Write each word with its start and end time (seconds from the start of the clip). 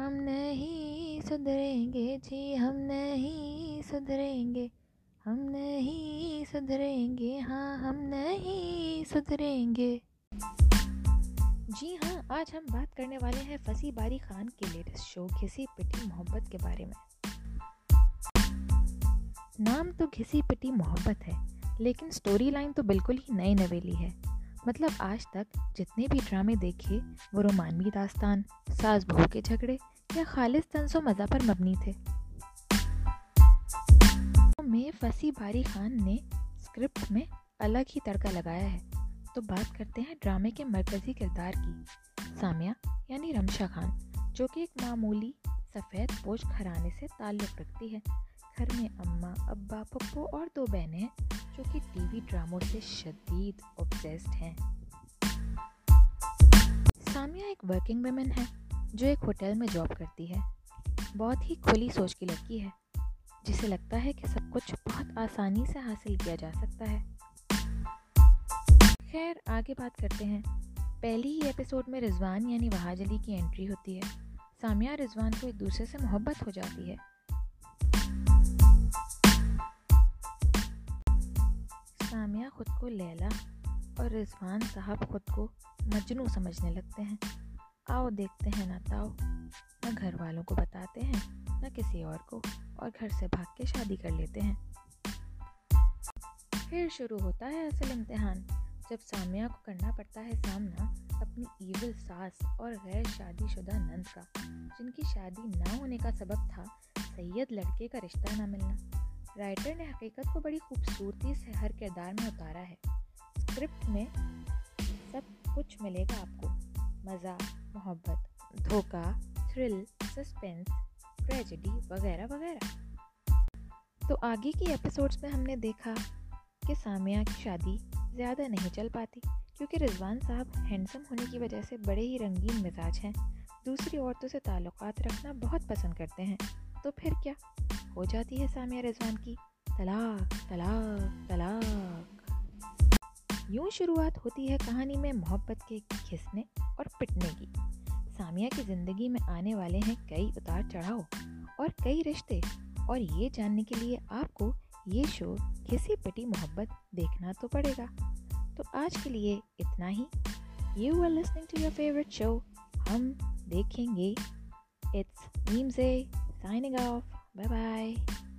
ہم 0.00 0.12
نہیں 0.12 1.26
سدھریں 1.26 1.92
گے 1.92 2.16
جی 2.30 2.58
ہم 2.58 2.76
نہیں 2.76 3.82
سدھریں 3.88 4.54
گے۔ 4.54 4.68
ہم 5.26 5.38
نہیں 5.38 6.44
سدھریں 6.52 7.18
گے 7.18 7.38
ہاں 7.38 7.76
ہم 7.76 7.96
نہیں 7.96 9.10
سدھریں 9.10 9.74
گے۔ 9.76 9.98
جی 11.68 11.94
ہاں 11.94 12.22
آج 12.28 12.54
ہم 12.54 12.66
بات 12.72 12.96
کرنے 12.96 13.18
والے 13.18 13.42
ہیں 13.42 13.56
فصیح 13.66 13.92
باری 13.94 14.18
خان 14.18 14.48
کے 14.50 14.66
لیٹسٹ 14.72 15.04
شو 15.04 15.26
گھسی 15.26 15.64
پٹی 15.76 16.06
محبت 16.06 16.52
کے 16.52 16.58
بارے 16.62 16.84
میں۔ 16.84 17.28
نام 19.58 19.90
تو 19.98 20.06
گھسی 20.06 20.40
پٹی 20.48 20.70
محبت 20.70 21.28
ہے، 21.28 21.32
لیکن 21.78 22.10
سٹوری 22.10 22.50
لائن 22.50 22.72
تو 22.72 22.82
بالکل 22.82 23.16
ہی 23.16 23.34
نئی 23.34 23.54
نویلی 23.54 23.96
ہے۔ 24.00 24.29
مطلب 24.66 24.90
آج 24.98 25.26
تک 25.26 25.58
جتنے 25.78 26.06
بھی 26.10 26.20
ڈرامے 26.30 26.54
دیکھے 26.54 27.00
وہ 27.32 27.42
رومانوی 27.42 27.90
داستان، 27.94 28.42
ساز 28.72 29.06
بہو 29.06 29.22
کے 29.32 29.40
جھگڑے 29.40 29.76
یا 30.14 30.22
خالص 30.26 30.68
تنس 30.70 30.96
و 30.96 31.00
مزہ 31.00 31.22
پر 31.30 31.38
مبنی 31.44 31.74
تھے۔ 31.84 31.92
میں 34.64 34.90
فصیح 35.00 35.30
باری 35.40 35.62
خان 35.62 36.04
نے 36.04 36.16
اسکرپٹ 36.32 37.10
میں 37.10 37.22
الگ 37.58 37.78
ہی 37.78 38.00
تڑکا 38.04 38.30
لگایا 38.30 38.72
ہے۔ 38.72 38.78
تو 39.34 39.40
بات 39.40 39.78
کرتے 39.78 40.00
ہیں 40.00 40.14
ڈرامے 40.20 40.50
کے 40.50 40.64
مرکزی 40.64 41.12
کردار 41.12 41.52
کی۔ 41.52 41.82
سامیہ 42.40 42.70
یعنی 43.08 43.34
رمشا 43.34 43.66
خان، 43.74 43.90
جو 44.32 44.46
کہ 44.46 44.60
ایک 44.60 44.82
معمولی 44.82 45.32
سفید 45.74 46.24
پوش 46.24 46.40
گھرانے 46.58 46.88
سے 47.00 47.06
تعلق 47.18 47.60
رکھتی 47.60 47.94
ہے۔ 47.94 47.98
گھر 48.58 48.66
میں 48.74 48.88
اماں، 48.98 49.34
ابا، 49.38 49.82
پپو 49.90 50.26
اور 50.32 50.46
دو 50.56 50.64
بہنیں 50.72 51.06
جو 51.56 51.62
کہ 51.72 51.80
ٹی 51.92 52.00
وی 52.12 52.20
ڈراموں 52.26 52.60
سے 52.72 52.80
شدید 52.82 53.62
اوبزیسڈ 53.76 54.28
ہیں۔ 54.28 54.54
سامیہ 57.12 57.44
ایک 57.44 57.64
ورکنگ 57.68 58.04
ویمن 58.04 58.30
ہے 58.36 58.44
جو 58.94 59.06
ایک 59.06 59.18
ہوٹل 59.22 59.54
میں 59.54 59.66
جاب 59.72 59.88
کرتی 59.98 60.34
ہے۔ 60.34 60.40
بہت 61.16 61.50
ہی 61.50 61.54
کھلی 61.54 61.88
سوچ 61.88 62.16
کی 62.16 62.26
لڑکی 62.26 62.64
ہے، 62.64 62.68
جسے 63.44 63.66
لگتا 63.66 64.04
ہے 64.04 64.12
کہ 64.12 64.26
سب 64.26 64.40
کچھ 64.52 64.74
بہت 64.86 65.18
آسانی 65.18 65.64
سے 65.72 65.78
حاصل 65.78 66.16
کیا 66.16 66.34
جا 66.34 66.50
سکتا 66.54 66.84
ہے۔ 66.90 67.04
خیر، 69.12 69.32
آگے 69.46 69.72
بات 69.78 69.96
کرتے 69.96 70.24
ہیں۔ 70.24 70.42
پہلی 71.00 71.28
ہی 71.28 71.46
ایپیسوڈ 71.46 71.88
میں 71.88 72.00
رضوان 72.00 72.50
یعنی 72.50 72.68
وہاج 72.68 73.02
علی 73.02 73.18
کی 73.24 73.36
انٹری 73.36 73.68
ہوتی 73.68 73.96
ہے۔ 73.96 74.34
سامیہ 74.60 74.90
رضوان 74.90 75.30
کو 75.40 75.46
ایک 75.46 75.60
دوسرے 75.60 75.86
سے 75.86 75.98
محبت 76.02 76.46
ہو 76.46 76.50
جاتی 76.50 76.90
ہے۔ 76.90 77.09
خود 82.52 82.66
کو 82.80 82.88
لیلا 82.88 83.28
اور 83.96 84.10
رضوان 84.10 84.60
صاحب 84.74 85.08
خود 85.08 85.20
کو 85.34 85.48
مجنو 85.80 86.26
سمجھنے 86.26 86.70
لگتے 86.70 87.02
ہیں۔ 87.02 87.16
آؤ 87.88 88.10
دیکھتے 88.10 88.50
ہیں 88.58 88.66
نہ 88.66 88.78
تاؤ، 88.88 89.08
نہ 89.84 89.90
گھر 89.98 90.20
والوں 90.20 90.42
کو 90.42 90.54
بتاتے 90.54 91.00
ہیں، 91.00 91.20
نہ 91.60 91.66
کسی 91.74 92.02
اور 92.02 92.18
کو، 92.26 92.40
اور 92.76 92.90
گھر 93.00 93.08
سے 93.08 93.26
بھاگ 93.26 93.44
کے 93.56 93.64
شادی 93.64 93.96
کر 93.96 94.10
لیتے 94.10 94.40
ہیں۔ 94.40 94.54
پھر 96.68 96.88
شروع 96.96 97.18
ہوتا 97.20 97.46
ہے 97.46 97.66
اصل 97.66 97.90
امتحان۔ 97.90 98.36
جب 98.90 98.96
سامیہ 99.06 99.42
کو 99.46 99.58
کرنا 99.64 99.90
پڑتا 99.96 100.24
ہے 100.24 100.30
سامنا، 100.32 100.94
اپنی 101.12 101.44
ایول 101.60 101.92
ساس 101.92 102.46
اور 102.58 102.72
غیر 102.84 103.02
شادی 103.16 103.44
شدہ 103.48 103.76
نند 103.76 104.02
کا، 104.14 104.20
جن 104.78 104.90
کی 104.90 105.02
شادی 105.14 105.58
نہ 105.58 105.76
ہونے 105.76 105.98
کا 105.98 106.10
سبب 106.10 106.50
تھا، 106.54 106.64
سید 107.16 107.52
لڑکے 107.52 107.88
کا 107.88 107.98
رشتہ 108.06 108.42
نہ 108.42 108.46
ملنا۔ 108.46 108.99
رائٹر 109.36 109.74
نے 109.74 109.84
حقیقت 109.84 110.28
کو 110.34 110.40
بڑی 110.40 110.58
خوبصورتی 110.58 111.34
سے 111.34 111.52
ہر 111.52 111.70
کردار 111.78 112.12
میں 112.12 112.26
اتارا 112.26 112.62
ہے۔ 112.62 112.74
اسکرپٹ 113.36 113.88
میں 113.88 114.04
سب 115.12 115.20
کچھ 115.56 115.82
ملے 115.82 116.02
گا 116.02 116.20
آپ 116.20 116.42
کو۔ 116.42 116.48
مزہ 117.04 117.36
محبت، 117.74 118.16
دھوکہ، 118.70 119.12
تھرل 119.52 119.84
سسپینس 120.16 120.66
ٹریجڈی 121.16 121.70
وغیرہ 121.90 122.26
وغیرہ۔ 122.30 122.58
تو 124.08 124.16
آگے 124.22 124.50
کی 124.52 124.64
ایپیسوڈس 124.66 125.22
میں 125.22 125.30
ہم 125.30 125.40
نے 125.40 125.56
دیکھا 125.56 125.94
کہ 126.66 126.74
سامیہ 126.74 127.18
کی 127.18 127.42
شادی 127.42 127.76
زیادہ 128.16 128.42
نہیں 128.48 128.74
چل 128.74 128.88
پاتی 128.92 129.20
کیونکہ 129.58 129.84
رضوان 129.84 130.18
صاحب 130.26 130.46
ہینڈسم 130.70 131.02
ہونے 131.10 131.24
کی 131.30 131.38
وجہ 131.38 131.60
سے 131.68 131.76
بڑے 131.76 132.00
ہی 132.00 132.18
رنگین 132.18 132.62
مزاج 132.62 133.00
ہیں۔ 133.04 133.12
دوسری 133.66 133.98
عورتوں 133.98 134.28
سے 134.28 134.40
تعلقات 134.40 135.00
رکھنا 135.00 135.32
بہت 135.32 135.60
پسند 135.68 135.94
کرتے 135.94 136.24
ہیں۔ 136.24 136.36
تو 136.82 136.90
پھر 136.90 137.10
کیا؟ 137.22 137.32
ہو 137.96 138.04
جاتی 138.04 138.40
ہے 138.40 138.46
سامیہ 138.46 138.80
رضوان 138.80 139.14
کی۔ 139.24 139.34
طلاق 139.76 140.48
طلاق 140.48 141.28
طلاق۔ 141.28 141.90
یوں 143.48 143.70
شروعات 143.72 144.18
ہوتی 144.24 144.50
ہے 144.50 144.56
کہانی 144.66 144.96
میں 144.96 145.12
محبت 145.12 145.68
کے 145.68 145.78
کھسنے 145.88 146.42
اور 146.56 146.84
پٹنے 146.98 147.28
کی۔ 147.38 147.46
سامیہ 148.16 148.48
کی 148.56 148.62
زندگی 148.62 149.08
میں 149.08 149.30
آنے 149.30 149.54
والے 149.54 149.80
ہیں 149.88 149.94
کئی 150.08 150.30
اتار 150.36 150.62
چڑھاؤ 150.72 150.98
اور 151.58 151.68
کئی 151.84 152.02
رشتے۔ 152.04 152.40
اور 152.88 152.98
یہ 152.98 153.28
جاننے 153.28 153.62
کے 153.62 153.74
لیے 153.74 153.98
آپ 154.10 154.34
کو 154.34 154.52
یہ 154.86 155.04
شو 155.08 155.36
کسی 155.70 155.96
پٹی 156.02 156.24
محبت 156.24 156.96
دیکھنا 156.96 157.32
تو 157.40 157.48
پڑے 157.48 157.72
گا۔ 157.78 158.14
تو 158.56 158.62
آج 158.72 158.96
کے 159.02 159.10
لیے 159.10 159.40
اتنا 159.58 159.88
ہی۔ 159.88 160.04
You 160.76 161.02
are 161.04 161.10
listening 161.10 161.44
to 161.50 161.60
your 161.60 161.70
favourite 161.76 162.08
show 162.10 162.38
ہم 162.90 163.12
دیکھیں 163.50 163.96
گے۔ 163.96 164.14
It's 164.94 165.80
signing 166.42 166.74
off 166.74 167.19
bye 167.40 167.48
bye 167.48 168.29